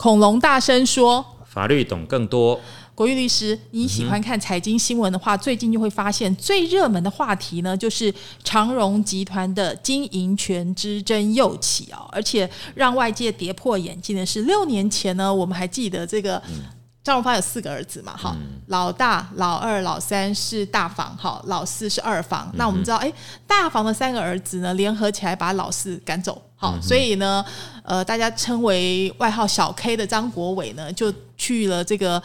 [0.00, 1.22] 恐龙大声说。
[1.44, 2.58] 法律懂更多。
[2.94, 12.08] 国玉律师，你喜欢看财经新闻的话，最近就会发现最热门的话题呢，就是长荣集团的经营权之争又起哦！
[12.12, 16.42] 而且让外界跌破眼镜的是，六年前呢，我们还记得这个
[17.04, 18.34] 张荣发有四个儿子嘛，哈，
[18.68, 22.50] 老大、老二、老三是大房，哈，老四是二房。
[22.54, 23.12] 那我们知道，哎，
[23.46, 27.44] 大房的三个儿子呢，联合起来把老四赶走，好，所以呢，
[27.82, 32.22] 呃，大家称为外号小 K 的张国伟呢，就去了这个。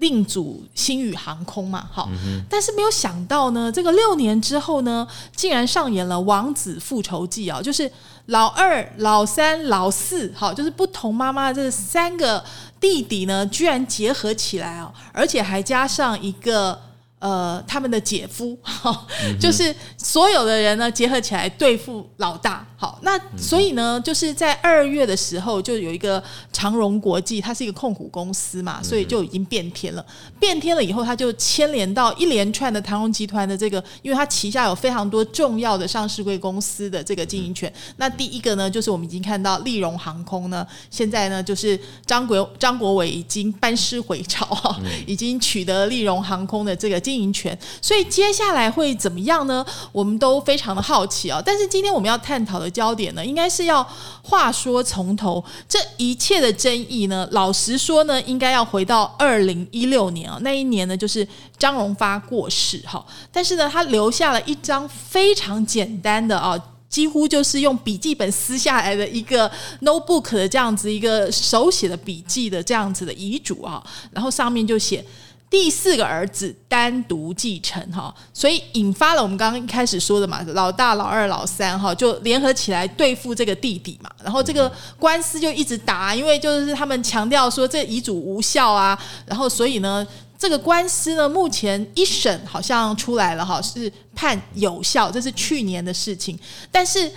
[0.00, 2.08] 另组星宇航空嘛，好，
[2.48, 7.90] 但是没有想到呢，这个六年之后呢，竟然上演了王子复仇记啊，就是
[8.26, 12.44] 老二、老三、老四，好，就是不同妈妈这三个
[12.78, 16.80] 弟弟呢，居然结合起来哦，而且还加上一个。
[17.18, 18.56] 呃，他们的姐夫，
[19.40, 22.64] 就是所有的人呢，结合起来对付老大。
[22.76, 30.06] 好，那所以呢，就是在二月的时候，就有一个长荣国际，它是一个控股公司嘛，所以就已经变天了。
[30.38, 37.72] 变天了以后，它就牵连到一连串的长荣集团的这个，因为它旗下有非常多重要的上市贵公司的这个经营权。
[37.96, 41.76] 那第一个呢，就是我们已经看到利荣航空呢，现在呢，就是
[42.06, 47.02] 张国张国伟已经班师回朝，已经取得利荣航空的这个。
[47.08, 49.64] 经营权，所以接下来会怎么样呢？
[49.92, 51.40] 我们都非常的好奇啊。
[51.42, 53.82] 但是今天我们要探讨的焦点呢，应该是要
[54.22, 60.38] 话说从头，这一切的争议呢，老实说呢，应该要回到二零一六年啊。
[60.42, 63.02] 那一年呢，就是张荣发过世哈。
[63.32, 69.50] 但是呢，他留下了一张非常简单的啊，几乎就是用笔记本撕下来的一个
[69.80, 73.82] notebook 的这样子一个手写的笔记的这样子的遗嘱啊。
[74.10, 75.02] 然后上面就写。
[75.50, 84.10] 第四个儿子单独继承哈，所以引发了我们刚刚一开始说的嘛，老大、老二、老三哈，就联合起来对付这个弟弟嘛。
[84.22, 88.98] 然后这个官司就一直打，因为就是他们强调说这遗嘱无效啊。
[89.24, 90.06] 然后所以呢，
[90.38, 96.38] 这个官司呢，目前一审好像出来了哈，是判有效，这是去年的事情。
[96.70, 97.10] 但是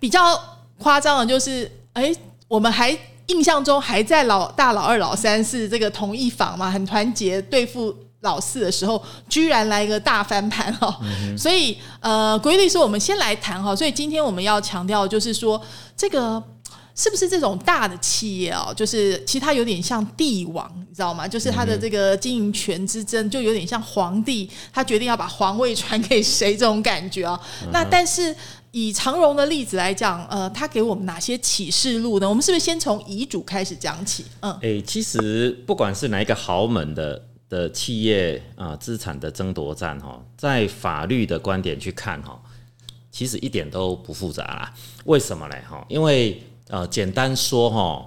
[0.00, 0.36] 比较
[0.78, 2.12] 夸张的就是，哎，
[2.48, 2.98] 我们还。
[3.28, 10.98] 印象中还在老大、老二、老三是这个同一房嘛，很团结对付老四的时候，居然来一个大翻盘哈！
[11.36, 13.76] 所以呃，规律是我们先来谈哈。
[13.76, 15.60] 所以今天我们要强调就是说，
[15.96, 16.42] 这个
[16.94, 18.72] 是不是这种大的企业哦？
[18.74, 21.28] 就是其实它有点像帝王，你知道吗？
[21.28, 27.38] 就是它的这个经营权之争，就有点像皇帝，他决定要把皇位传给谁这种感觉啊。
[27.70, 28.34] 那但是。
[28.72, 32.28] 以长荣的例子来讲，呃，他给我们哪些启示录呢？
[32.28, 34.26] 我们是不是先从遗嘱开始讲起？
[34.40, 42.38] 嗯，哎，其实不管是哪一个豪门的的企业啊，资产的争夺战哈，在法律的观点去看哈，
[43.10, 44.74] 其实一点都不复杂啦。
[45.06, 45.56] 为什么呢？
[45.66, 48.06] 哈，因为呃，简单说哈，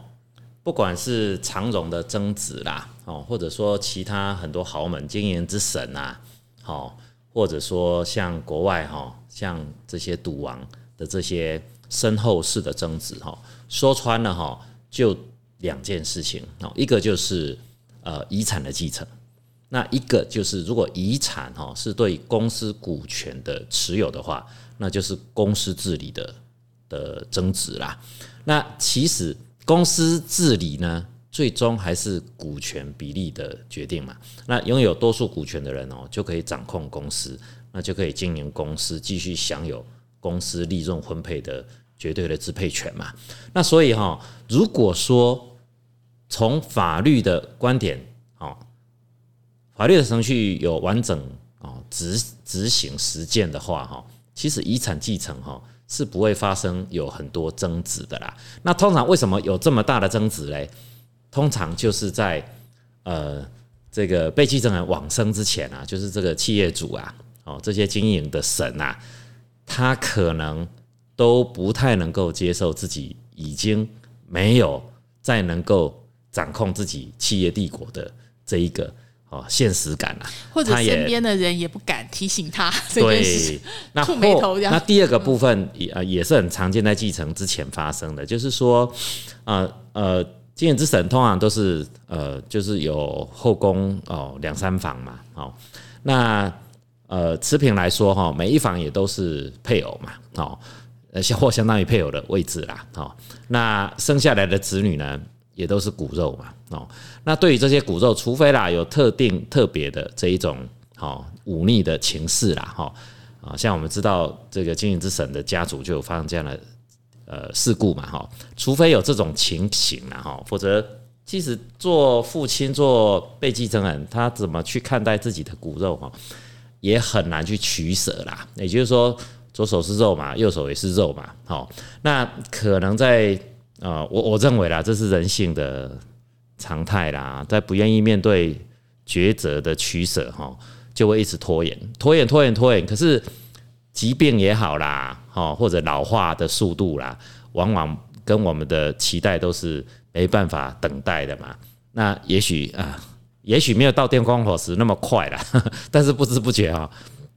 [0.62, 6.22] 不管是长荣的增值啦，哦，或者说其他很多豪门经营之神啊，
[6.62, 6.96] 好，
[7.34, 9.18] 或者说像国外哈。
[9.34, 10.60] 像这些赌王
[10.98, 11.60] 的这些
[11.90, 14.60] 身后事的争执，哈，说穿了哈，
[14.90, 15.18] 就
[15.60, 17.58] 两件事情，哦，一个就是
[18.02, 19.08] 呃遗产的继承，
[19.70, 24.46] 那一个就是如果遗产哈是对公司股权的持有的话，
[24.78, 26.36] 那就是公司治理的
[26.90, 27.98] 的争执啦。
[28.44, 34.18] 那其实公司治理呢，最终还是股权比例的决定嘛。
[34.46, 37.40] 那拥有多数股权的人哦，就可以掌控公司。
[37.72, 39.86] 那就可以经营公司，继续享有
[40.20, 41.66] 公司利润分配的
[41.98, 43.14] 绝对的支配权嘛？
[43.54, 45.58] 那所以哈，如果说
[46.28, 48.00] 从法律的观点，
[48.40, 48.58] 哦，
[49.76, 51.20] 法律的程序有完整
[51.60, 58.36] 哦执执行实践的话，哈，其实遗产继承哈是不会发生有很多争执的啦。
[58.64, 60.70] 那通常为什么有这么大的争执嘞？
[61.30, 62.46] 通常就是在
[63.04, 63.46] 呃
[63.92, 67.16] 这个被继承人往生之前啊，就是这个企业主啊。
[67.52, 68.98] 哦，这些经营的神啊，
[69.66, 70.68] 他可能
[71.16, 73.88] 都不太能够接受自己已经
[74.28, 74.82] 没有
[75.22, 78.12] 再能够掌控自己企业帝国的
[78.46, 78.92] 这一个
[79.30, 82.74] 哦现实感了，或者身边的人也不敢提醒他。
[82.94, 83.60] 对，
[83.94, 88.92] 那触眉头那第二个部分也呃也是很常见在继承之前发生的，就是说，
[89.44, 90.24] 呃呃，
[90.56, 95.54] 经营之神通常都是呃就是有后宫哦两三房嘛，哦
[96.04, 96.52] 那。
[97.12, 100.58] 呃，持平来说哈，每一房也都是配偶嘛，哦，
[101.12, 103.14] 呃，或相当于配偶的位置啦，哦，
[103.50, 105.20] 那生下来的子女呢，
[105.54, 106.88] 也都是骨肉嘛，哦，
[107.26, 110.58] 那对于这些骨肉，除非啦有特定特别的这一种
[111.00, 112.94] 哦忤逆的情势啦，哈，
[113.42, 116.58] 啊，像我们知道这个经营之神的家族就有发生这样的
[117.26, 120.82] 呃事故嘛，哈，除非有这种情形啦，哈，否则
[121.26, 126.10] 其实做父亲做被继承人，他怎么去看待自己的骨肉哈，
[126.82, 128.46] 也很难去取舍啦。
[128.56, 129.18] 也就是说，
[129.54, 133.40] 左手是肉嘛，右手也是肉嘛，好，那可能在
[133.80, 135.98] 呃，我我认为啦，这是人性的
[136.58, 138.60] 常态啦，在不愿意面对
[139.08, 140.54] 抉择的取舍哈，
[140.94, 142.86] 就会一直拖延，拖延，拖延，拖延。
[142.86, 143.24] 可是
[143.94, 147.18] 疾病也好啦，哈，或者老化的速度啦，
[147.54, 149.86] 往往跟我们的期待都是。
[150.14, 151.56] 没办法等待的嘛，
[151.94, 153.00] 那也许啊，
[153.44, 155.40] 也许没有到电光火石那么快了，
[155.90, 156.90] 但是不知不觉啊，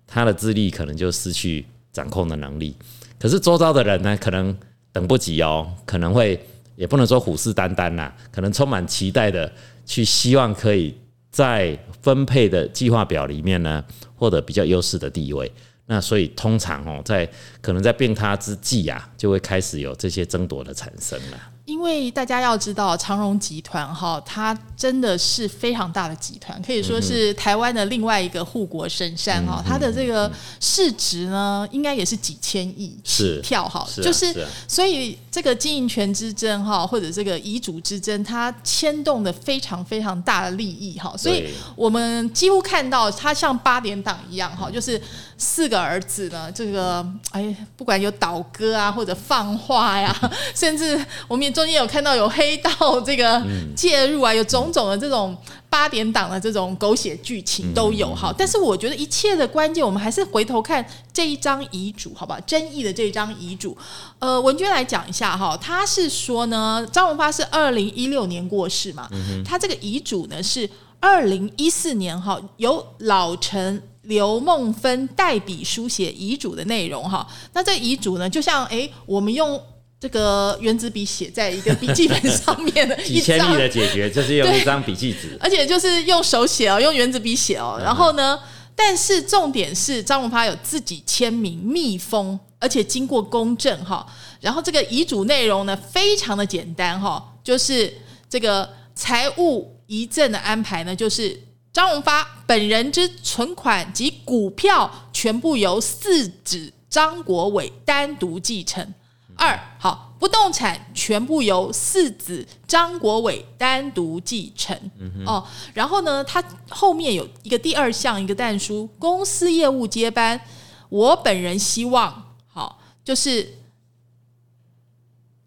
[0.07, 2.77] 他的智力可能就失去掌控的能力。
[3.19, 4.55] 可是周遭的人呢，可能
[4.93, 6.39] 等不及哦，可能会
[6.77, 9.51] 也不能说虎视眈眈呐，可能充满期待的
[9.87, 10.95] 去希望可以
[11.31, 13.83] 在分配的计划表里面呢，
[14.15, 15.51] 获得比较优势的地位。
[15.87, 17.29] 那所以通常哦，在
[17.61, 21.39] 可能在病他之际啊，就会开始有这些争夺的产生了。
[21.65, 29.65] 因为大家要知道，长荣集团哈，它真的是非常大的集团，可以说是台湾的另外一个护国神山哈。
[29.67, 30.31] 它的这个
[30.61, 33.89] 市值呢，应该也是几千亿起跳哈。
[34.03, 41.17] 就是所以这个经营权之争哈，或者这个遗嘱之争，它牵动的非常非常大的利益哈。
[41.17, 45.01] 所以我们几乎看到它像八点档一样哈，就是
[45.45, 50.15] 四个儿子呢，这个哎，不管有倒戈啊，或者放话呀，
[50.55, 51.55] 甚至我们也。
[51.55, 53.41] 中间有看到有黑道这个
[53.77, 55.37] 介入啊，有种种的这种
[55.71, 58.35] 八点档的这种狗血剧情都有哈。
[58.37, 62.41] 但是我觉得一切的关键，我们还是回头看这一张遗嘱，好吧？
[62.41, 63.77] 争议的这一张遗嘱，
[64.19, 65.57] 呃，文娟来讲一下哈。
[65.59, 69.09] 他是说呢，张文发是二零一六年过世嘛，
[69.45, 70.69] 他这个遗嘱呢是
[70.99, 77.27] 二零一四年哈，由老陈刘梦芬代笔书写遗嘱的内容哈。
[77.53, 79.61] 那这遗嘱呢，就像哎，我们用。
[80.01, 87.81] 这个原子笔写在一个笔记本上面的 几千例的解决，就是用一张笔记纸，而且就是用手写哦，用原子笔写哦。
[87.83, 88.39] 然后呢，
[88.77, 94.07] 但是重点是张荣发有自己签名密封，而且经过公证哈。
[94.43, 97.91] 然后这个遗嘱内容呢，非常的简单哈，就是
[98.29, 101.41] 这个财务遗赠的安排呢，就是
[101.75, 108.95] 张荣发本人之存款及股票全部由四子张国伟单独继承。
[109.35, 114.79] 二好，不动产全部由四子张国伟单独继承
[115.27, 115.45] 哦。
[115.73, 116.41] 然后呢，他
[116.71, 120.41] 后面有一个第二项一个但书，公司业务接班，
[120.89, 123.53] 我本人希望好，就是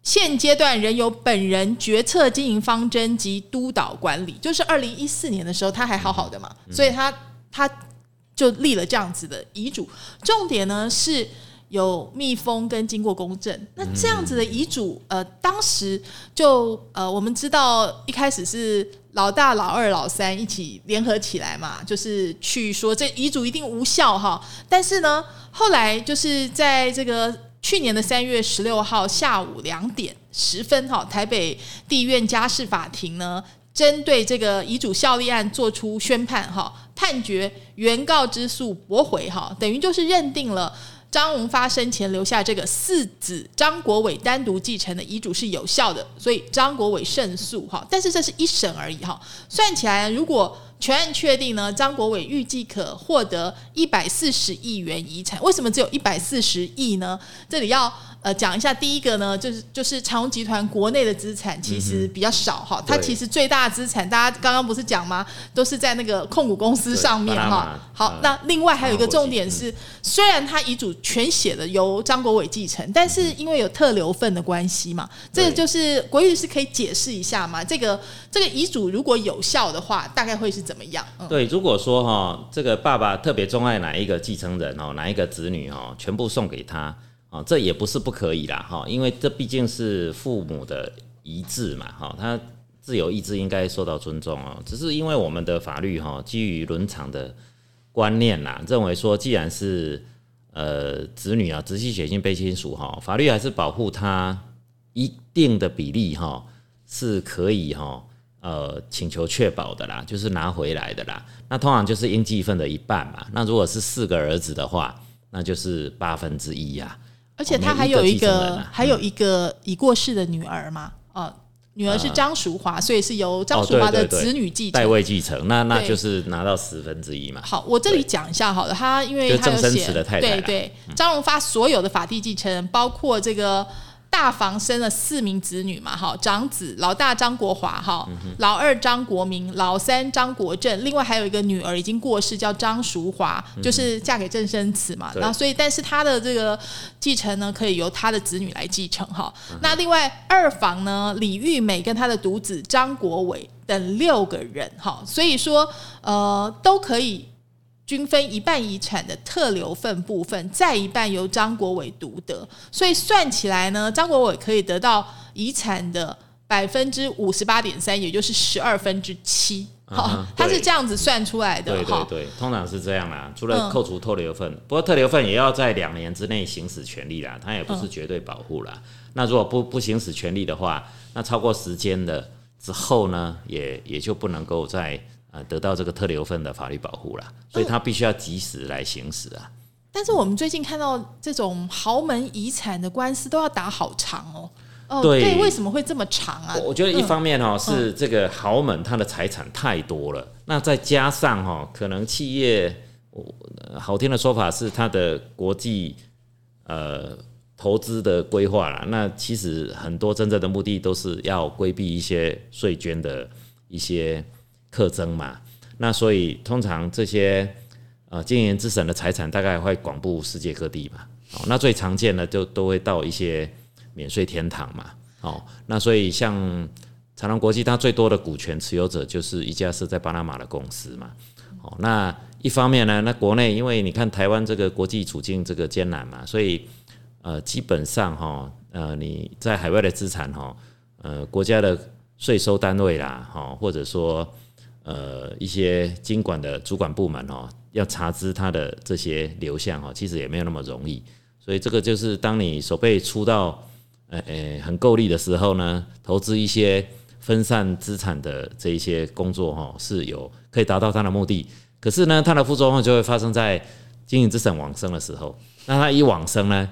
[0.08, 4.32] 现阶段仍由本人决策经营方针及督导管理。
[4.40, 7.12] 就是二零一四年的时候，他还好好的嘛，所以他
[7.52, 7.68] 他
[8.34, 9.86] 就立了这样子的遗嘱。
[10.22, 11.28] 重点呢是。
[11.70, 16.02] 有密封跟经过公证，那这样子的遗嘱，呃，当时
[16.34, 24.42] 就呃，我们知道一开始是老大、老二、老三一起联合起来嘛，就是去说这遗嘱一定无效哈。
[24.66, 31.58] 但是呢，后来就是在这个去年的三月十六号下午两点十分哈，台北
[31.88, 33.42] 地院家事法庭呢，
[33.74, 40.72] 针对这个遗嘱效力案做出宣判哈，判决原告之诉驳回哈，等于就是认定了。
[41.10, 47.84] 张荣发生前留下这个四子张国伟单独继承的遗嘱是有效的，所以张国伟胜诉哈。
[47.88, 49.18] 但是这是一审而已哈，
[49.48, 55.42] 算起来如果全案确定呢，张国伟预计可获得一百四十亿元遗产。
[55.42, 57.18] 为什么只有一百四十亿呢？
[57.48, 57.92] 这里要。
[58.20, 65.24] 呃，讲一下第一个呢，就是就是长荣集团国内的资产其实比较少哈，它其实最大的资产，大家刚刚不是讲吗？
[65.54, 67.78] 都是在那个控股公司上面哈。
[67.92, 77.62] 好，那另外还有一个重点是，虽然他遗嘱全写的由张国伟继承，但是因为有特留份的关系嘛，这个就是国律师可以解释一下嘛？
[77.62, 77.98] 这个
[78.32, 81.02] 这个遗嘱如果有效的话，大概会是怎么样？
[81.30, 86.94] 对，如果说哈，这个爸爸特别钟爱哪一个继承人哦，哪一个子女哦，全部送给他。
[87.30, 90.90] 啊，这也不是不可以啦，哈，因为这毕竟是父母的
[91.22, 92.38] 遗志嘛，哈，他
[92.82, 94.62] 自由意志应该受到尊重哦。
[94.64, 97.34] 只是因为我们的法律哈，基于伦常的
[97.92, 100.02] 观念啦，认为说，既然是
[100.52, 104.38] 呃子女啊，直系血亲卑亲属哈，法律还是保护他
[104.94, 106.46] 一定的比例哈，
[106.86, 108.06] 是可以哈，
[108.40, 111.24] 呃，请求确保的啦，就是拿回来的啦。
[111.48, 113.26] 那通常就是应继份的一半嘛。
[113.32, 114.94] 那如果是四个儿子的话，
[115.30, 116.96] 那就是八分之一呀。
[117.36, 121.32] 而且他还有一个，还有一个已过世的女儿嘛，哦，
[121.74, 127.40] 女儿是张淑华，所以是由张淑华的子女继承，代位继承，那那就是拿到十分之一嘛。
[127.44, 133.64] 好，我这里讲一下好了，他因为他有写，对对，张荣发所有的法定继承人，包括这个
[134.10, 145.12] 大房生了四名子女嘛，哈，长子老大张国华，哈，老二张国民，老三张国正，另外还有一个女儿已经过世，叫张淑华，就是嫁给郑生慈嘛。
[145.12, 146.58] 对然后所以，但是他的这个
[146.98, 149.32] 继承呢，可以由他的子女来继承，哈。
[149.62, 155.68] 那另外二房呢，李玉美跟他的独子张国伟等六个人，哈，所以说
[156.00, 157.28] 呃都可以。
[157.88, 166.14] 均分一半遗产的特留份部分，再一半由张国伟独得，所以算起来呢，张国伟可以得到遗产的
[166.46, 169.66] 百分之五十八点三，也就是十二分之七。
[169.86, 172.04] 好、嗯他是这样子算出来的对对。
[172.04, 173.32] 对，通常是这样啦。
[173.34, 178.82] 除嗯了扣除特留份，不过特留份也要在两年之内行使权利啦，它也不嗯是绝对保护啦。
[179.14, 182.30] 那如果不不行使权利的话，那超过时间的
[182.60, 185.02] 之后呢，也也就不能够再
[185.38, 187.32] 呃得到这个特留份的法律保护啦。
[187.48, 189.50] 所以他必须要及时来行使啊。
[189.92, 194.50] 但是我们最近看到这种豪门遗产的官司都要打好长哦。
[194.88, 196.54] 哦，对为什么会这么长啊？
[196.56, 202.74] 我我觉得一方面哈、是这个豪门他的财产太多了，那再加上哈、可能企业，
[203.78, 205.94] 好听的说法是他的国际
[206.64, 207.18] 呃
[207.54, 208.86] 投资的规划啦。
[208.88, 213.28] 那其实很多真正的目的都是要规避一些税捐的
[213.68, 214.24] 一些
[214.70, 215.40] 特征嘛。
[215.78, 217.48] 那所以通常这些
[218.08, 221.02] 呃经营之神的财产大概会广布世界各地嘛。
[221.34, 223.48] 哦，那最常见的就都会到一些
[223.94, 224.90] 免税天堂嘛。
[225.20, 226.34] 哦，那所以像
[227.14, 231.10] 长隆国际，它最多的股权持有者就是一家是在巴拿马的公司嘛。
[231.62, 236.66] 哦，那一方面呢，那国内因为你看台湾这个国际处境这个艰难嘛，所以
[237.22, 240.56] 呃基本上哈呃你在海外的资产哈
[241.02, 241.76] 呃国家的
[242.16, 244.26] 税收单位啦哈或者说
[244.88, 251.02] 呃一些经管的主管部门哦要查知它的这些流向哦，其实也没有那么容易。
[251.38, 253.62] 所以这个就是当你手背出到
[254.08, 256.86] 呃呃很够力的时候呢，投资一些
[257.20, 261.46] 分散资产的这一些工作哈，是有可以达到它的目的。
[261.80, 263.62] 可是呢，它的副作用就会发生在
[264.06, 265.38] 经营资产往生的时候。
[265.66, 266.68] 那它一往生呢，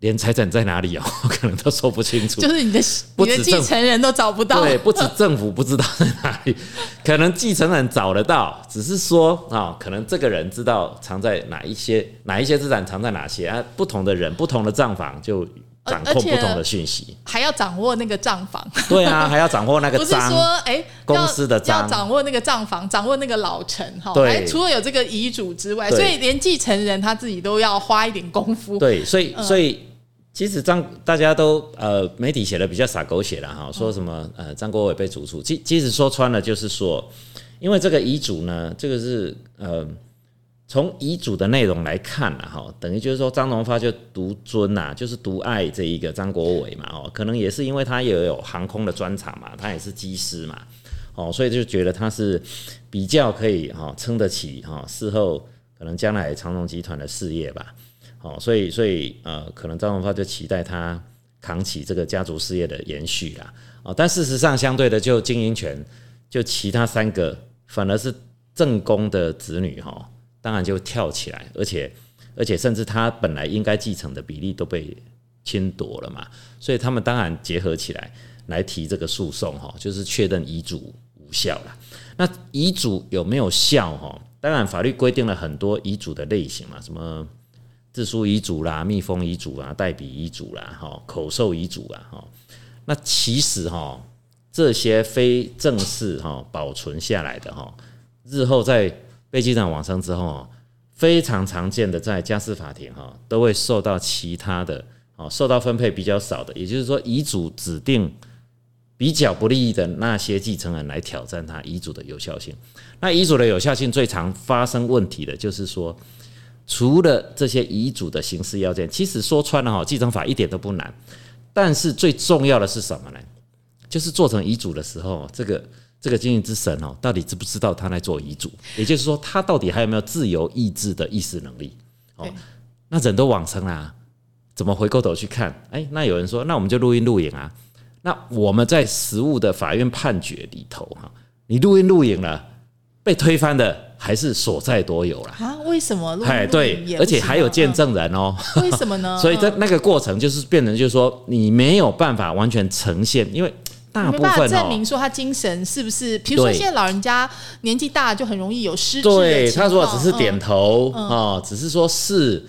[0.00, 2.40] 连财产在哪里哦， 可能都说不清楚。
[2.40, 2.80] 就是你的
[3.16, 4.60] 你的继承人都找不到。
[4.62, 6.56] 对，不止政府不知道在哪里，
[7.04, 15.46] 可能继承人找得到，只是说啊、可能这个人知道藏在哪一些哪一些资产藏在哪些啊，不同的人不同的账房就
[15.84, 17.16] 掌控不同的讯息。
[17.24, 20.40] 还要掌握那个账房，对啊，还要掌握那个 不是章说。
[20.64, 24.14] 哎，公司的章要掌握那个账房，掌握那个老陈哈。
[24.14, 28.78] 对除了有这个遗嘱之外，所以连继承人他自己都要花一点功夫。
[28.78, 29.78] 对，所以嗯所以
[30.40, 37.06] 其实张大家都呃媒体写的比较洒狗血了哈，说什么呃张国伟被逐出，其其实说穿了就是说，
[37.58, 39.86] 因为这个遗嘱呢，这个是呃
[40.66, 50.62] 从遗嘱的内容来看了哈，等于就是说张荣发就独尊呐、就是独爱这一个张国伟嘛哦，可能也是因为他也有航空的专长嘛，他也是机师嘛，
[51.14, 52.40] 哦，所以就觉得他是
[52.88, 55.46] 比较可以哈撑得起哈事后
[55.78, 57.74] 可能将来长荣集团的事业吧。
[58.22, 61.02] 哦，所以所以呃，可能张荣发就期待他
[61.40, 63.52] 扛起这个家族事业的延续啦。
[63.82, 65.82] 哦，但事实上，相对的，就经营权，
[66.28, 67.36] 就其他三个
[67.66, 68.14] 反而是
[68.54, 70.06] 正宫的子女哈、
[70.42, 71.90] 当然就跳起来，而且
[72.36, 74.94] 而且甚至他本来应该继承的比例都被
[75.42, 76.26] 侵夺了嘛，
[76.58, 78.12] 所以他们当然结合起来
[78.48, 81.76] 来提这个诉讼哈，就是确认遗嘱无效了。
[82.18, 84.20] 那遗嘱有没有效哈？
[84.40, 87.26] 当然，法律规定了很多遗嘱的类型嘛，什么
[87.92, 92.24] 自书遗嘱啦、密封遗嘱啦、代笔遗嘱啦、哈口授遗嘱啦，哈。
[92.86, 94.00] 那其实哈，
[94.52, 97.72] 这些非正式哈保存下来的哈，
[98.24, 98.92] 日后在
[99.28, 100.46] 被继承往生之后，
[100.92, 104.84] 非常常见的在家事法庭哈，都会受到其他的
[105.16, 108.12] 哦受到分配比较少的，也就是说遗嘱指定
[108.96, 112.54] 比较不利的那些继承人来挑战他遗嘱的有效性。
[113.00, 115.96] 那遗嘱的有效性最常发生问题的就是说，
[116.70, 120.94] 除了这些遗嘱的形式要件，其实说穿了哈，继承法一点都不难。
[121.52, 123.18] 但是最重要的是什么呢？
[123.88, 125.64] 就是做成遗嘱的时候，这个
[126.00, 128.48] 这个经营之神哦，到底知不知道他在做遗嘱？
[128.76, 131.76] 也就是说，他到底还有没有自由意志的意识能力？
[132.14, 132.32] 哦，
[132.88, 133.92] 那人都往生啦、
[134.54, 135.52] 怎么回过头去看？
[135.72, 137.52] 哎，那有人说，那我们就录音录影啊。
[138.02, 141.10] 那我们在实务的法院判决里头哈，
[141.48, 142.48] 你录音录影了，
[143.02, 145.34] 被推翻的还是所在多有啦。
[145.38, 145.56] 啊？
[145.66, 146.24] 为什么录？
[146.24, 148.34] 哎，录对而且还有见，证人哦。
[148.56, 149.18] 嗯为什么呢？
[149.20, 153.54] 所以在嗯那个过程就是变成就是说，你没有办法完全呈现，因为
[153.92, 156.18] 大没办法部分哦，证明说他精神是不是？
[156.20, 157.28] 比如说对现在老人家
[157.60, 162.42] 年纪大，就很容易有失智的对他如果只是点头哦，只是说是，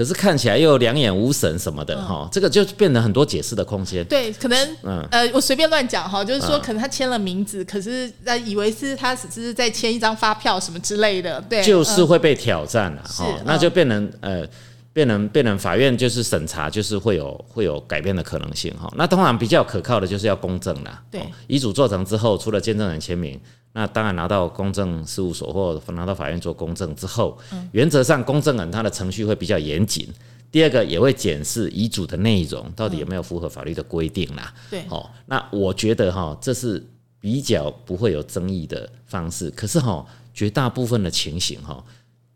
[0.00, 4.02] 可可是看起来又两眼无神什么的哈，这个就变得很多解释的空间。
[4.06, 4.76] 对，可能
[5.10, 14.46] 呃，我随便乱讲哈，就是说可能他签了名字，可是那，以为是他只是在签一张发票什么之类的，对，就是会被挑战了哈，那就变成呃。
[14.92, 18.92] 变成变成法院就是审查，就是会有会有改变的可能性哈。
[18.96, 21.00] 那通常比较可靠的就是要公证啦。
[21.08, 23.40] 对，遗嘱做成之后，除了见证人签名，
[23.72, 27.38] 那当然拿到公证事务所或拿到法院做公证之后，
[27.72, 30.08] 原则上公证人他的程序会比较严谨。
[30.50, 34.52] 第二个也会检视遗嘱的内容到底有没有符合法律的规定啦。
[34.68, 36.84] 对，哦，那我觉得哈，这是
[37.20, 39.48] 比较不会有争议的方式。
[39.52, 41.84] 可是哈，绝大部分的情形哈，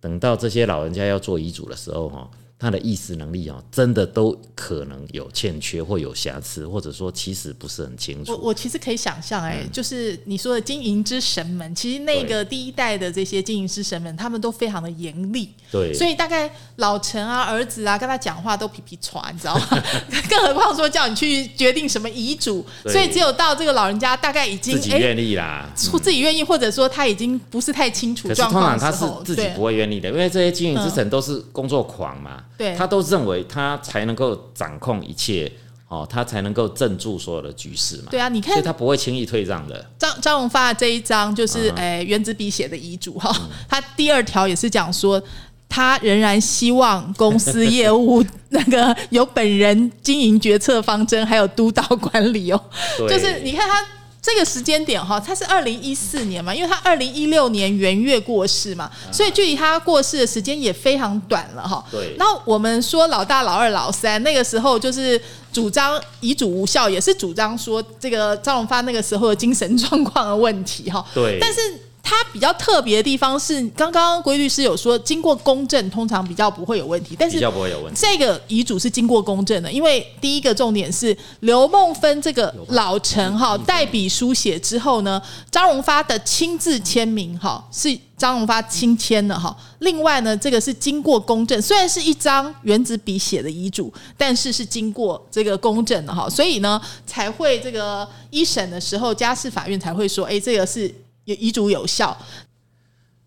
[0.01, 2.31] 等到这些老人家要做遗嘱的时候哈。
[2.65, 8.33] 他的意识能力哦，真的都可能有欠缺或有瑕疵，或者说其实不是很清楚。
[8.33, 15.51] 我我其实可以想象，哎，就是你说的经营之神们，其实那个第一代的这些经营之神们，他们都非常的严厉。
[15.71, 19.83] 对，所以大概老陈啊、儿子啊，跟他讲话都皮皮喘，你知道吗？
[20.31, 32.43] 更何况说叫你去决定什么遗嘱，所以只有到这个老人家大概已经自己愿意啦，自己愿意，或者说他已经不是太清楚状况的时候，自己不会愿意的，因为这些经营之神都是工作狂嘛。
[32.57, 35.51] 对，他都认为他才能够掌控一切，
[35.89, 38.05] 哦，他才能够镇住所有的局势嘛。
[38.11, 39.85] 对啊，你看，所以他不会轻易退让的。
[39.99, 43.35] 张张荣发这一张就是诶原子笔写的遗嘱哈，
[43.69, 45.23] 他第二条也是讲说，
[45.69, 52.61] 他仍然希望公司业务 那个由本人经营决策方针，还有督导管理哦。
[52.99, 53.85] 就是你看他。
[54.25, 61.85] 这个时间点哈，他是二零一四年嘛，因为他二零一六年元月过世嘛，所以距离他过世的时间也非常短了哈。
[61.91, 62.15] 对。
[62.17, 65.21] 那我们说老大、老二、老三，那个时候就是
[65.53, 71.05] 主张遗嘱无效，也是主张说这个张荣发那个时候的精神状况的问题哈。
[71.13, 71.37] 对。
[71.39, 71.61] 但是。
[72.07, 77.99] 它比较特别的地方是，刚刚规律师有说，经过公证通常比较不会有问题，但是比较不会有问题。
[77.99, 85.21] 这个遗嘱是经过公证的，因为第一个重点是刘梦芬这个老陈哈代笔书写之后呢，
[85.51, 89.57] 张荣发的亲自签名哈是张荣发亲签的哈。
[89.79, 100.95] 另外呢，这个是经过公证，虽然是一张原子笔写的遗嘱，但是是经过这个公证的哈，所以呢才会这个一审的时候，家事法院才会说，哎，这个是。
[101.25, 102.17] 遗遗嘱有效，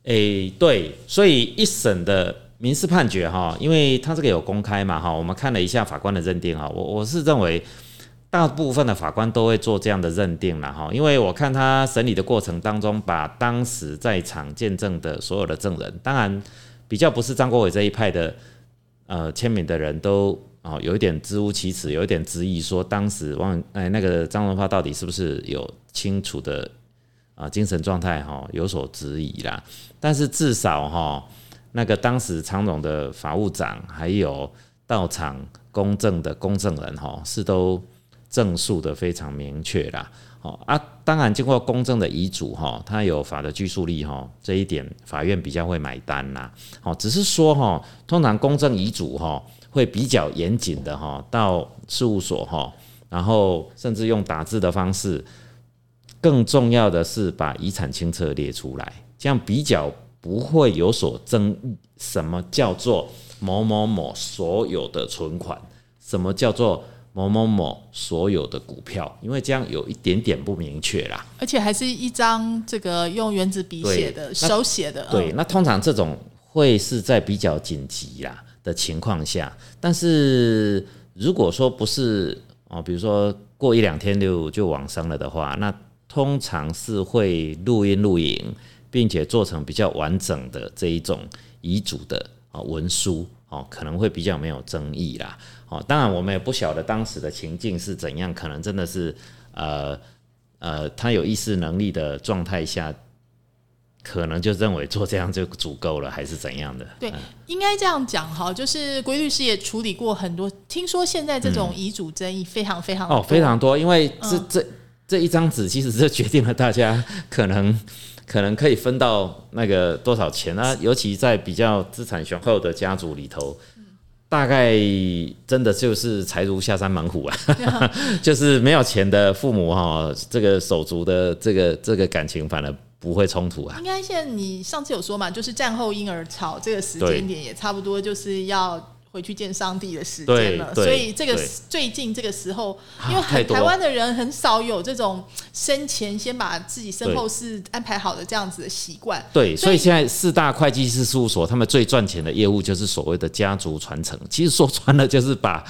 [0.03, 7.63] 诶，对，所以一审的民事判决哈，因为他这个有公开嘛哈，我们看了一下法官的认定哈，我我是认为
[8.29, 16.43] 大部分的法官都会做这样的认定了哈，因为我看他审理的过程当中，把当时在场见证的所有的证人，当然
[16.87, 18.35] 比较不是张国伟这一派的
[19.07, 26.69] 呃签名的人都啊有一点支吾其词，有一点质疑说当时汪哎那个张荣发到底是不是有清楚的。
[27.37, 29.63] 啊，精神状态哈有所质疑啦，
[29.99, 31.23] 但是至少哈，
[31.73, 34.51] 那个当时常总的法务长还有
[34.87, 35.39] 到场
[35.71, 37.79] 公证的公证人哈，是都
[38.27, 40.11] 证述的非常明确啦。
[40.41, 46.51] 哦啊，当然经过公证的遗嘱哈，它有法的拘束力哈，这一点法院比较会买单啦。
[46.81, 52.73] 哦，只是说哈，通常公证遗嘱哈会比较严谨的哈，到事务所哈，
[53.09, 55.23] 然后甚至用打字的方式。
[56.21, 61.75] 更重要的是把遗产清册列出来，这样比较不会有所争议。
[61.97, 65.59] 什么叫做某某某所有的存款？
[65.99, 69.17] 什么叫做某某某所有的股票？
[69.21, 71.25] 因为这样有一点点不明确啦。
[71.39, 75.07] 而且还是一张这个用原子笔写的手写的。
[75.09, 85.73] 对，那通常这种会是在比较紧急啦的情况下，但是如果说不是哦，比如说过一两天就就往生了的话，那
[86.07, 88.55] 通常是会录音录影，
[88.89, 91.19] 并且做成比较完整的这一种
[91.61, 95.37] 遗嘱的啊文书哦，可能会比较没有争议啦。
[95.67, 99.13] 哦，当然我们也不晓得当时的情境是怎样，可能真的是
[99.51, 99.99] 呃
[100.59, 102.93] 呃，他有意识能力的状态下，
[104.01, 106.87] 可能就认为做这样就足够了，还是怎样的？
[106.99, 107.11] 对，
[107.47, 114.65] 应该这样讲哈，就是规律师也处理过很多，听说现在这种遗嘱争议非常非常哦非常多，因为这这。
[115.07, 117.79] 这一张纸其实就决定了大家可能
[118.27, 123.57] 可能可以分到那个多少钱啊，尤其在比较资产雄厚的家族里头，
[124.27, 124.75] 大概
[125.47, 127.37] 真的就是财如下山猛虎啊，
[128.21, 133.77] 就是没有钱的父母哈，这个手足的这个这个感情反而不会冲突啊。
[133.79, 138.96] 应该现在你上次有说嘛，就是战后婴儿潮这个时间点也差不多就是要。
[139.17, 140.75] 回去见上帝的时间了。
[140.75, 141.35] 所以这个
[141.67, 142.77] 最近这个时候，
[143.09, 149.23] 因为台湾的人很少有这种生前先把自己身后事安排好的这样子的习惯。
[149.33, 154.19] 对，所以现在四大会计师事务所，他们最赚钱的业务就是所谓的家族传承。
[154.29, 155.65] 其实说穿了，就是把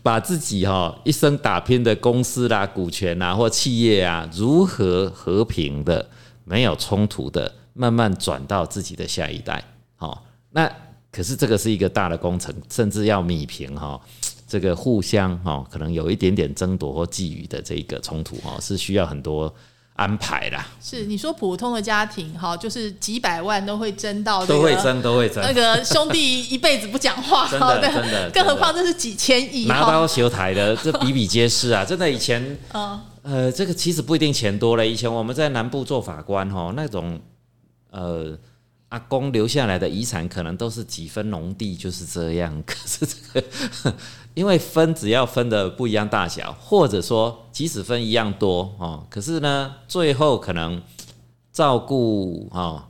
[0.00, 6.08] 把自己哈、一生打拼的公司啦、股权啊或企业啊，如何和平的、
[6.44, 9.64] 没有冲突的，慢慢转到自己的下一代。
[9.96, 10.70] 好、那
[11.12, 14.00] 可是这个是一个大的工程，甚至要米平哈、
[14.48, 19.54] 这个互相哈、可能有一点点争夺或觊觎的这个冲突哈、是需要很多
[19.94, 25.52] 安排啦，是你说普通的家庭哈，就是几百万都会争到、这个、都会争，都会争那。
[25.52, 29.92] 个兄弟一辈子不讲话， 真的真的更何况这是几千亿拿哈。
[29.92, 31.84] 刀修台的，这比比皆是啊！
[31.84, 34.86] 真的，以前 嗯，呃，这个其实不一定钱多了。
[34.86, 37.20] 以前我们在南部做法官哈，那种
[37.90, 38.36] 呃
[38.92, 42.54] 阿公留下来的遗产，可能都是几分农地，就是这样。
[42.66, 43.94] 可是这个，
[44.34, 50.82] 因为分只要分的不一样大小，或者说即使分一样多哦，可是呢，最后可能
[51.50, 52.84] 照顾哦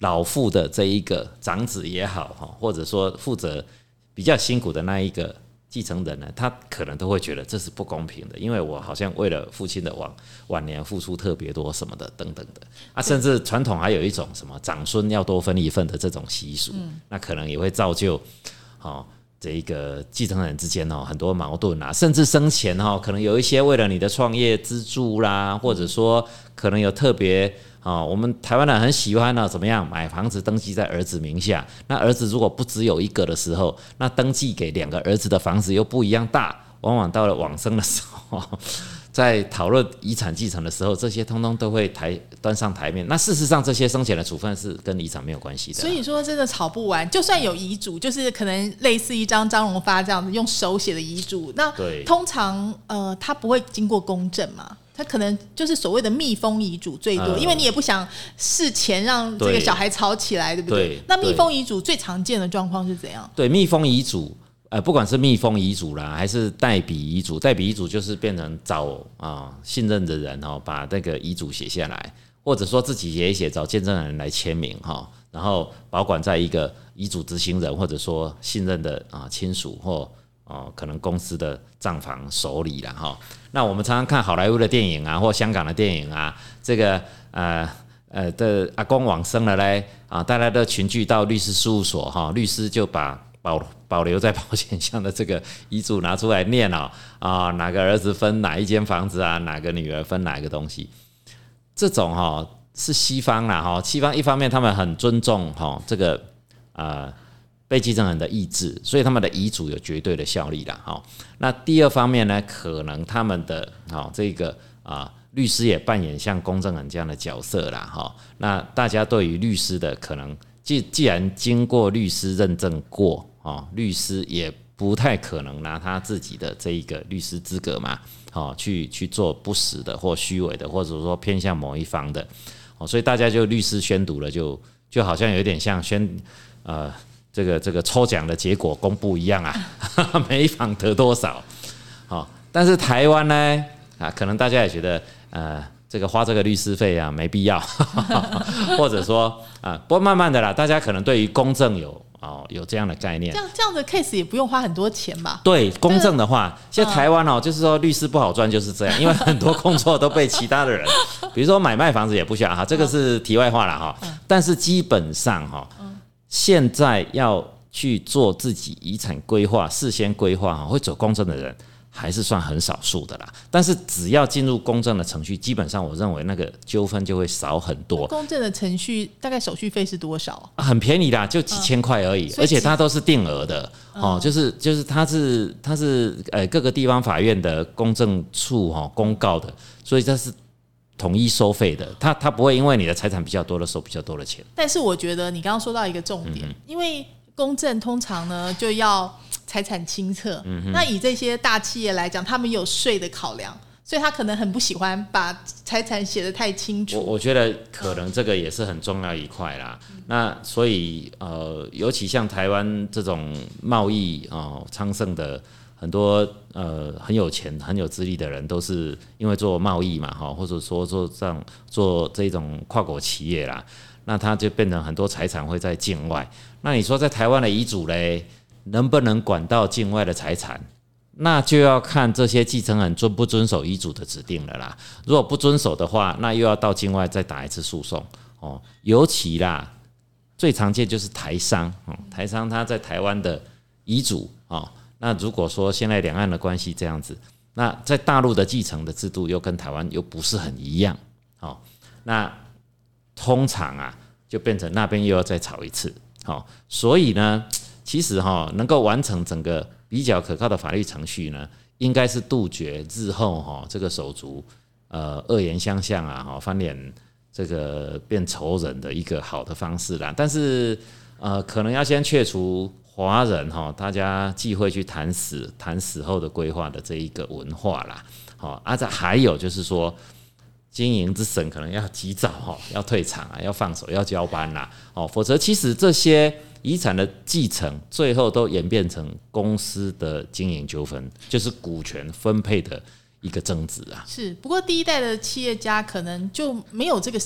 [0.00, 3.64] 老父的这一个长子也好哈，或者说负责
[4.12, 5.34] 比较辛苦的那一个
[5.76, 10.10] 继承人呢，他可能都会觉得这是不公平的，因为我好像为了父亲的晚
[10.46, 12.62] 晚年付出特别多什么的等等的
[12.94, 16.72] 啊，甚至传统还有一种什么长孙要多分一份的这种习俗，
[17.10, 18.18] 那可能也会造就
[18.80, 19.04] 哦。
[19.38, 27.54] 这一个继承人之间哦，很多矛盾啊，甚至生前哦，可能有一些为了你的创业资助啦，或者说可能有特别
[27.86, 31.64] 哦，我们台湾人很喜欢呢，怎么样买房子登记在儿子名下？
[31.86, 38.42] 那儿子如果不只有一个的时候，那登记给两个儿子的房子又不一样大，往往到了往生的时候，
[39.12, 43.06] 在讨论遗产继承的时候，这些通通都会台端上台面。
[43.06, 45.82] 那事实上，这些生前的处分是跟遗产没有关系的啊。
[45.82, 51.72] 所以说真的吵不完，就算有遗嘱，就是可能类似一张张荣发这样子用手写的遗嘱，那
[52.04, 54.76] 通常呃他不会经过公证嘛。
[54.96, 58.06] 他可能就是所谓的密封遗嘱最多，呃因为你也不想
[58.36, 60.98] 事前让这个小孩吵起来，对不对？
[61.06, 63.30] 那密封遗嘱最常见的状况是怎样？
[63.36, 64.34] 对，密封遗嘱，
[64.70, 80.10] 呃，不管是密封遗嘱啦，还是代笔遗嘱，代笔遗嘱就是变成找啊、信任的人哦，把那个遗嘱写下来，或者说自己写一写，找见证人来签名哈、然后保管在一个遗嘱执行人或者说信任的啊、亲属或
[80.46, 83.18] 哦、可能公司的账房手里了哈。
[83.50, 87.68] 那我们常常看好莱坞的电影啊，或香港的电影啊，这个呃。
[88.08, 100.88] 呃的阿公往生了嘞啊，大家都群聚到律师事务所哈，律师就把保保留在保险箱的这个遗嘱拿出来念哦啊，哪个儿子分哪一间房子啊，哪个女儿分哪个东西，
[101.74, 106.18] 这种哈、是西方啦哈，西方一方面他们很尊重哈这个
[106.74, 107.12] 呃
[107.68, 111.02] 被继承人的意志，所以他们的遗嘱有绝对的效力啦哈。
[111.38, 115.12] 那第二方面呢，可能他们的哈这个啊。
[115.32, 118.16] 律师也扮演像公证人这样的角色啦，哈。
[118.38, 128.00] 那大家对于律师的可能，既既然经过律师认证过，哦，律师也不太可能拿他自己的这一个律师资格嘛，
[128.32, 132.26] 哦，去去做不实的或虚伪的，或者说偏向某一方的，
[132.78, 136.16] 哦，所以大家就律师宣读了就，就好像有点像宣
[136.62, 136.90] 呃
[137.36, 139.54] 这个这个抽奖的结果公布一样啊，
[140.26, 141.42] 每一房得多少，
[142.06, 143.64] 好，但是台湾呢
[143.98, 144.98] 啊，可能大家也觉得。
[145.30, 147.60] 呃，这个花这个律师费啊，没必要，
[148.78, 153.38] 或者说啊，不过慢慢的啦，大家可能对于公证有哦有这样的概念这。
[153.38, 155.42] 样这样的 case 也不用花很多钱吧？
[155.44, 160.86] 对公证的话，现在台湾哦，就是说律师不好赚，就是这样，因为很多工作都被其他的人，
[161.34, 163.94] 比如说买卖房子也不需要哈，这个是题外话了哈。
[164.26, 165.68] 但是基本上哈，
[166.28, 171.54] 现在要去做自己遗产规划、事先规划哈，会走公证的人。
[171.98, 180.34] 还是算很少数的啦，但是只要进入公证的程序，基本上我认为那个纠纷就会少很多，公证的程序大概手续费是多少？
[180.56, 189.50] 啊很便宜的，就几千块而已，而且它都是定额的哦，就是就是它是它是呃各个地方法院的公证处哈、哦、公告的，
[189.82, 190.30] 所以它是
[190.98, 194.44] 统一收费的，他他不会因为你的财产比较多的收比较多的钱。
[194.54, 206.98] 但是我觉得你刚刚说到一个重嗯点，因为公证通常呢就要财产清册，嗯那以这些大企业来讲，他们有税的考量，所以他可能很不喜欢把财产写得太清楚。
[206.98, 209.78] 我觉得可能这个也是很重要一块啦。
[210.06, 215.40] 那所以呃，尤其像台湾这种贸易哦昌盛的
[215.74, 216.26] 很多
[216.56, 223.62] 呃很有钱、很有资历的人，都是因为做贸易嘛哈，或者说做这样做这种跨国企业啦，
[224.06, 226.26] 那他就变成很多财产会在境外。
[226.62, 228.26] 那你说在台湾的遗嘱嘞？
[228.68, 230.60] 能不能管到境外的财产，
[231.12, 234.76] 那就要看这些继承人遵不遵守遗嘱的指定了啦。
[235.04, 238.04] 如果不遵守的话，那又要到境外再打一次诉讼
[238.40, 238.60] 哦。
[238.82, 239.72] 尤其啦，
[240.36, 243.40] 最常见就是台商哦，台商他在台湾的
[243.84, 244.68] 遗嘱哦，
[245.06, 247.16] 那如果说现在两岸的关系这样子，
[247.54, 250.98] 那在大陆的继承的制度又跟台湾又不是很一样
[251.38, 251.56] 哦，
[252.02, 252.28] 那
[253.14, 253.96] 通常啊
[254.28, 255.94] 就变成那边又要再吵一次。
[256.24, 257.44] 好，所以呢，
[257.84, 264.44] 其实哈，能够完成整个比较可靠的法律程序呢，应该是杜绝日后哈这个手足
[264.88, 266.76] 呃恶言相向啊，哈翻脸
[267.32, 270.12] 这个变仇人的一个好的方式啦。
[270.16, 270.76] 但是
[271.20, 278.02] 呃，可能要先去除华人哈，大家忌讳去谈死谈死后的规划的这一个文化啦。
[278.36, 279.94] 好，而且还有就是说。
[280.68, 286.30] 经营之神可能要及早哈，要退场啊，要放手，要交班啦，哦，否则其实这些
[286.60, 292.82] 遗产的继承，最后都演变成公司的经营纠纷，就是股权分配的
[293.22, 294.04] 一个争执啊。
[294.06, 297.18] 是，不过第一代的企业家可能就没有这个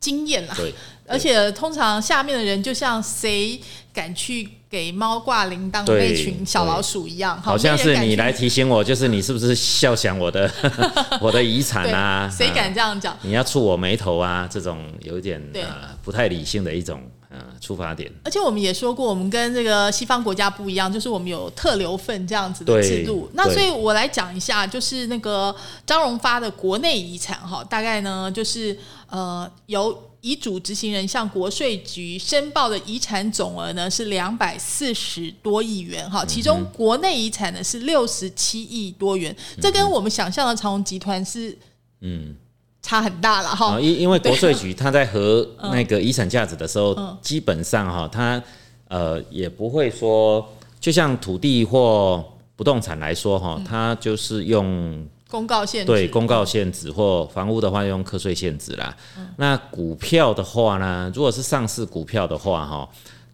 [0.00, 0.74] 经验啦，对，
[1.06, 3.60] 而且通常下面的人就像谁
[3.92, 4.48] 敢去。
[4.70, 10.50] 给猫挂铃铛的那群小老鼠一样，好像是你来提醒我，就是你是不是笑想我的
[11.22, 12.28] 我的遗产啊？
[12.36, 13.16] 谁敢这样讲？
[13.22, 14.46] 你要触我眉头啊？
[14.52, 17.00] 这种有点呃不太理性的一种
[17.30, 18.12] 呃出发点。
[18.24, 23.30] 而且我们也说过，我们跟这个西方国家不一样，就是我们有特留份这样子的制度。
[23.34, 25.54] 那所以我来讲一下，就是那个
[25.86, 30.04] 张荣发的国内遗产哈，大概呢就是呃由。
[30.20, 41.56] 遗嘱执行人向国税局申报的遗产总额呢是两百四十多亿元，哈，其中国内遗产呢是六十七亿多元，这跟我们想象的长虹集团是
[42.00, 42.34] 嗯
[42.82, 43.80] 差很大了哈。
[43.80, 48.42] 因因为国税局 他在核那个遗产价值的时候，基本上哈，他
[48.88, 50.46] 呃也不会说，
[50.80, 52.24] 就像土地或
[52.56, 55.06] 不动产来说哈，他就是用。
[55.30, 58.96] 公告限制对公告限制或房屋的话用课税限制啦。
[59.36, 62.88] 那股票的话呢，如果是上市股票的话哈，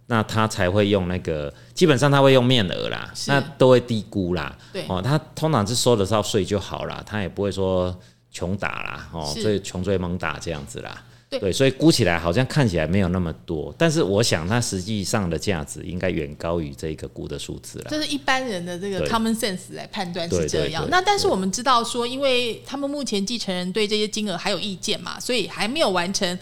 [0.07, 4.53] 那他才会用那个，基本上他会用面额啦，那都会低估啦。
[4.73, 7.97] 对哦，他通常是收得到税就好啦，他也不会说
[8.35, 11.03] 穷打啦，哦，所以穷追猛打这样子啦。
[11.31, 17.90] 对，所以估起来好像看起来没有那么多，但是我想它实际上的价值应该远高于这个估的数字了。
[17.90, 20.87] 就是一般人的这个 common sense 来判断是这样。
[20.90, 26.38] 那但是我们知道说，因为他们目前继承人对这些金额还有意见嘛，所以还没有完成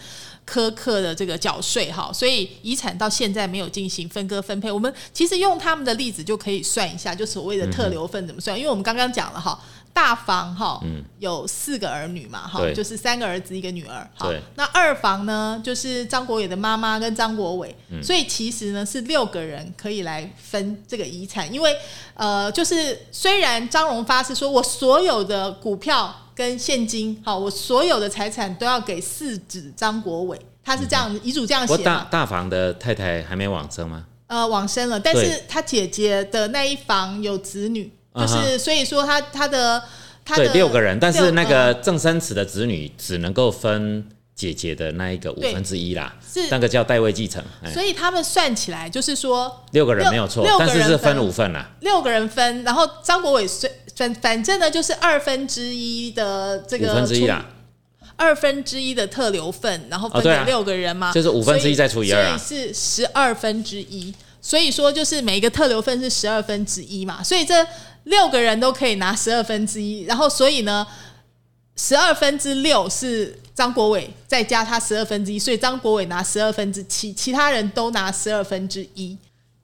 [0.47, 4.71] 苛刻的这个缴税哈，所以遗产到现在没有进行分割分配。
[4.71, 9.59] 我们其实用他们的例子就可以算一下，就所谓的特留份怎么算，因为我们刚刚讲了哈。
[9.93, 10.81] 大房哈，
[11.19, 14.09] 有四个儿女嘛，哈，就是三个儿子一个女儿。
[14.15, 21.51] 好，那二房呢，就是张国伟的妈妈跟张国伟，所以其实呢是六个人可以来分这个遗产。
[21.53, 21.75] 因为
[22.15, 34.07] 呃，就是虽然张荣发是说我所有的股票跟现金，好，我所有的财产都要给四子张国伟，他是这样遗嘱这样写大大房的太太还没往生吗？
[34.25, 37.91] 呃，往生了，但是他姐姐的那一房有子女。
[38.15, 39.83] 就是所以说他他的
[40.23, 47.43] 他对六个人，但是那个郑生子的子女只能够分姐姐的那一个五分之一啦，是那个叫代位继承。
[47.73, 57.45] 所以他们算起来就是说六个人没有错，但是是分五份啦，六个人分，然后张国伟算反反正呢就是二分之一的这个五分之一啦，
[58.15, 64.13] 二分之一的特留份，然后分给六个人嘛，就是五分之一再除以二啊，是十二分之一。
[64.41, 67.65] 所以说就是每一个特留份是十二分之一嘛，所以这。
[68.05, 70.85] 六个人都可以拿十二分之一，然后所以呢，
[71.75, 79.17] 十二分之六是张国伟再加他十二分之一，所以张国伟拿十二分之七，其他人都拿十二分之一。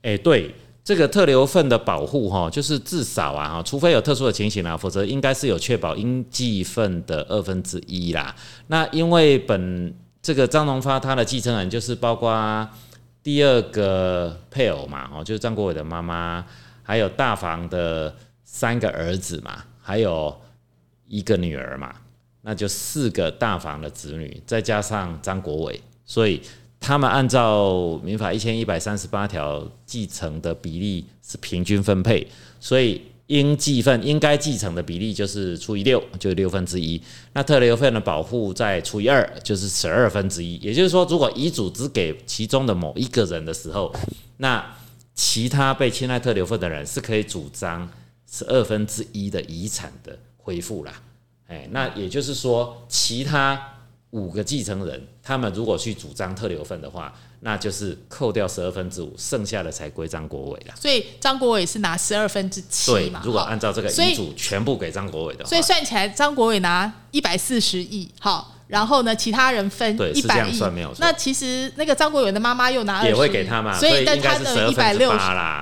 [0.03, 8.33] 哎，对，这个特留份的保护哈，就是至少啊哈，除非有特殊的情形啦，否则应该是有确保应继份的二分之一啦。
[8.67, 12.67] 那因为本这个张荣发他的继承人就是包括
[13.21, 16.45] 第二个配偶嘛，哦，就是张国伟的妈妈，
[16.83, 18.15] 还有大房的。
[18.51, 20.35] 三个儿子嘛，还有
[21.07, 21.93] 一个女儿嘛，
[22.41, 26.41] 那就四个大房的子女，再加上张国伟，所以
[26.79, 32.27] 他们按照民法一千一百三十八条继承的比例是平均分配，
[32.59, 36.99] 所以应继份应该继承的比例就是除以六，就六分之一。
[37.33, 40.57] 那特留份的保护再除以二，就是十二分之一。
[40.57, 43.95] 也就是说，如果遗嘱只给其中的某一个人的时候，
[44.37, 44.75] 那
[45.13, 47.87] 其他被侵害特留份的人是可以主张。
[48.31, 51.01] 十二分之一的遗产的恢复啦，
[51.47, 53.59] 哎，那也就是说，其他
[54.11, 60.73] 五个继承人，他们如果去主张特留份的话，那就是扣掉十二分之五，剩下的才归张国伟了。
[60.79, 70.61] 所以张国伟是拿十二分之七对嘛，，如果按照这个遗嘱全部给张国伟的话，所以算起来，张国伟拿一百四十亿，好，然后呢，其他人分一百亿。
[70.99, 75.13] 那其实那个张国荣的妈妈又拿也会20亿给他嘛所以但他的一12分之百六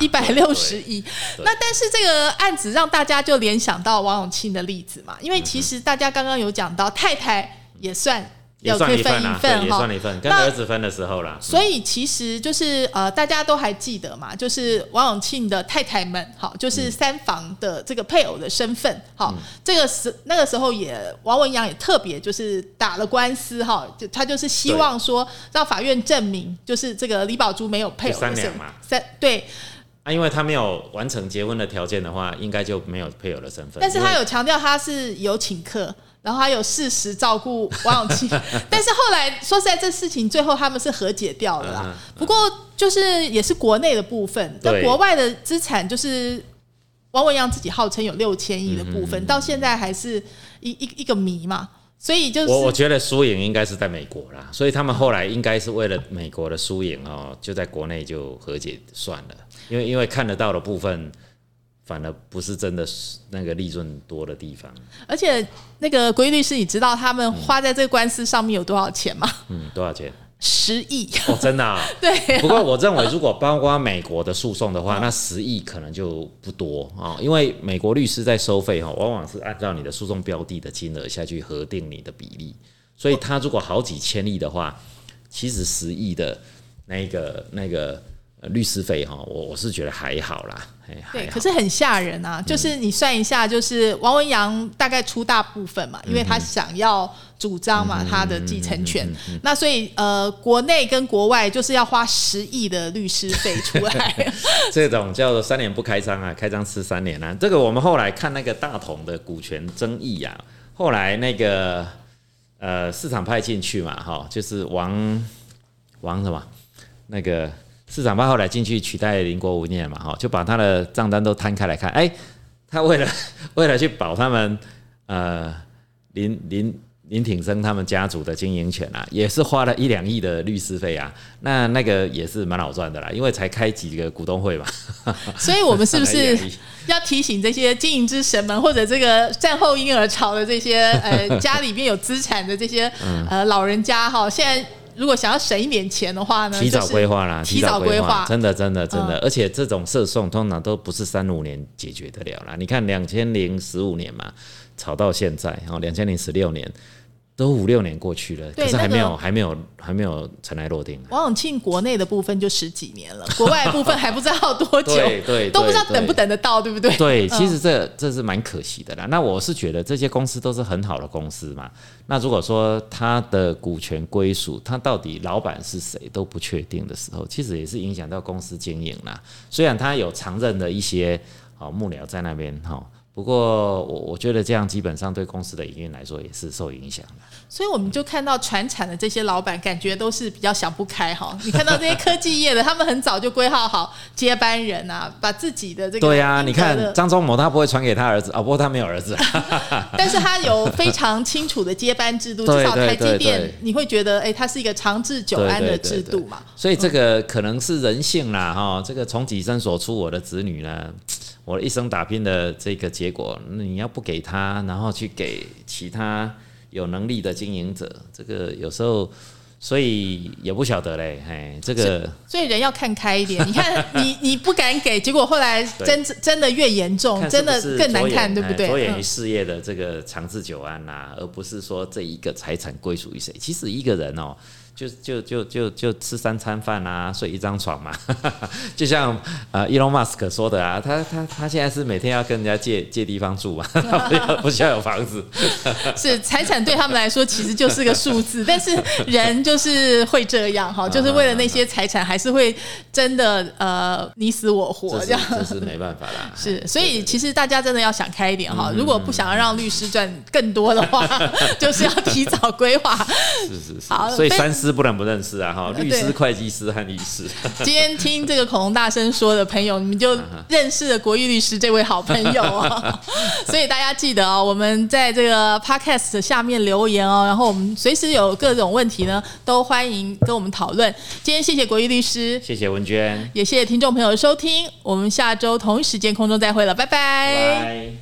[0.02, 1.02] 一百六十亿。
[1.38, 8.30] 那但是这个案子让大家就联想到王永庆的例子嘛，因为其实大家刚刚有讲到太太也算
[8.67, 9.88] 也算一份啊，对，也算。
[9.88, 11.38] 一份，跟儿子分的时候啦。
[11.41, 29.45] 所以其实就是呃，大家都还记得嘛，就是王永庆的太太们，好，就是三房的这个配偶的身份，好，这个时那个时候也王文洋也特别就是打了官司哈，就他就是希望说让法院证明，就是这个李宝珠没有配偶身份嘛三对，
[30.03, 33.80] 啊，因为他没有完成结婚的条件的话，应该就没有配偶的身份。
[33.80, 35.95] 但是他有强调他是有请客。
[36.28, 38.28] 然后他有适时照顾王永庆，
[38.70, 41.84] 但是后来说实在，这事情最后他们是和解掉了啦。
[41.86, 42.36] 嗯不过
[42.76, 44.84] 就是也是国内的部分，那对。
[44.84, 46.44] 国外的资产就是
[47.12, 50.22] 王文洋自己号称有六千亿的部嗯分，到现在还是
[50.60, 51.70] 一一一个谜嘛。
[51.98, 59.36] 所以就是我我觉得输赢应该是在美国啦，所以他们后来应该是为了美国的输赢哦，就在国内就和解算了，
[59.70, 61.10] 因为因为看得到的部分，
[61.88, 64.69] 反而不是真的是那个利润多的地方，
[65.08, 65.47] 而且
[65.80, 69.28] 那个国义律师，你知道他们花在这个官司上面有多少钱吗？
[69.47, 70.12] 嗯，多少钱？
[70.39, 71.10] 十亿。
[71.28, 71.82] 哦，真的、啊。
[72.00, 82.54] 对，不过我认为，如果包括美国的诉讼的话，那十亿可能就不多啊、哦，因为美国律师在收费哈，往往是按照你的诉讼标的的金额下去核定你的比例，
[82.95, 84.78] 所以他如果好几千亿的话，
[85.30, 86.38] 其实十亿的
[86.86, 88.02] 那个那个呃
[88.41, 92.39] 律师费哈，我我是觉得还好啦，哎，对，还好可是很吓人啊！
[92.41, 99.08] 就是你算一下，就是王文洋大概出大部分嘛，因为他想要主张嘛他的继承权，
[99.41, 104.32] 那所以呃，国内跟国外就是要花十亿的律师费出来。
[104.71, 107.36] 这种叫做三年不开张啊，开张吃三年啊。
[107.39, 110.38] 这个我们后来看那个大同的股权争议啊，
[110.76, 111.86] 后来那个
[112.60, 115.26] 呃市场派进去嘛，哈，就是王
[116.02, 116.41] 王什么
[117.08, 117.52] 那个
[117.89, 122.12] 市场派后来进去取代林国无念嘛，哈，就把他的账单都摊开来看，哎、
[122.69, 123.08] 他为了
[123.56, 124.58] 为了去保他们
[125.08, 125.56] 呃
[126.13, 126.80] 林林。
[127.10, 134.65] 林挺生他们家族的经营权啊，也是花了一两亿的律师费啊，那那个也是蛮好赚的啦，因为才开几个股东会嘛。
[135.39, 136.38] 所以我们是不是
[136.88, 152.55] 要提醒这些经营之神们，或者这个战后婴儿潮的这些呃家里面有资产的这些嗯呃老人家哈，现在如果想要省一点钱的话呢，提早规划啦，提早规规划真的真的真的，嗯而且这种诉讼通常都不是三五年解决得了啦。
[152.57, 154.33] 你看两千零十五年嘛，
[154.75, 156.69] 吵到现在，哦，两千零十六年
[157.38, 161.08] 都五六年过去了，可是还没有、那个还没有还没有尘埃落定啊。
[161.12, 166.97] 王永庆国内的部分就十几年了， 国外的部分还不知道多久，对对都不知道等不等得到，对不对？
[166.97, 169.06] 对，嗯其实这这是蛮可惜的啦。
[169.06, 171.69] 那我是觉得这些公司都是很好的公司嘛。
[172.08, 179.21] 那如果说它的股权归属，它到底老板是谁都不确定的时候，其实也是影响到公司经营啦。
[179.52, 181.21] 虽然它有常任的一些
[181.56, 182.84] 好幕僚在那边哈，
[183.17, 187.13] 不过我我觉得这样基本上对公司的营运来说也是受影响的。
[187.49, 191.36] 所以我们就看到传产的这些老板，感觉都是比较想不开哈。
[191.43, 199.89] 你看到这些科技业的，他们很早就规划好接班人啊，把自己的这个对呀、你看张忠谋他不会传给他儿子啊、不过他没有儿子啊。
[199.97, 206.43] 但是他有非常清楚的接班制度，对至少台积电对你会觉得，哎，它是一个长治久安的制度嘛。
[206.56, 210.93] 所以这个可能是人性啦，哈，这个从己身所出，我的子女呢，
[211.47, 216.29] 我一生打拼的这个结果，你要不给他，然后去给其他
[216.71, 219.10] 有能力的经营者，这个有时候，
[219.57, 223.47] 所以也不晓得嘞，哎，这个所以人要看开一点。
[223.47, 228.65] 你看，你 你不敢给，结果后来真真的越严重，真的更难看，对不对？
[228.65, 233.33] 哎着眼于嗯事业的这个长治久安呐、而不是说这一个财产归属于谁。
[233.39, 234.36] 其实一个人哦。
[234.78, 237.92] 就就就就就吃三餐饭啊，睡一张床嘛，
[238.78, 245.26] 就像呃伊隆马斯克说的啊，他他他现在是每天要跟人家借借地方住嘛， 他不需要有房子，
[245.98, 252.56] 是财产对他们来说其实就是个数字，但是人就是会这样哈，就是为了那些财产，还是会
[252.94, 255.20] 真的呃你死我活这样。
[255.32, 256.32] 这是没办法啦。
[256.36, 258.71] 是，哎所以其实大家真的要想开一点嗯哈。
[258.78, 261.08] 如果不想要让律师赚更多的话，
[261.58, 262.96] 就是要提早规划。
[263.48, 267.26] 是是是好，所以三思师不能不认识啊，哈，律师、会计师和律师。
[267.63, 273.00] 今天听这个恐龙大声说的朋友，你们就 认识了国义律师这位好朋友哦。
[273.48, 280.94] 所以大家记得哦，我们在这个 podcast 下面留言哦，然后我们随时有各种问题呢，都欢迎跟我们讨论。
[281.24, 287.98] 今天谢谢国义律师，谢谢文娟，也谢谢听众朋友的收听，我们下周同一时间空中再会了，拜拜拜。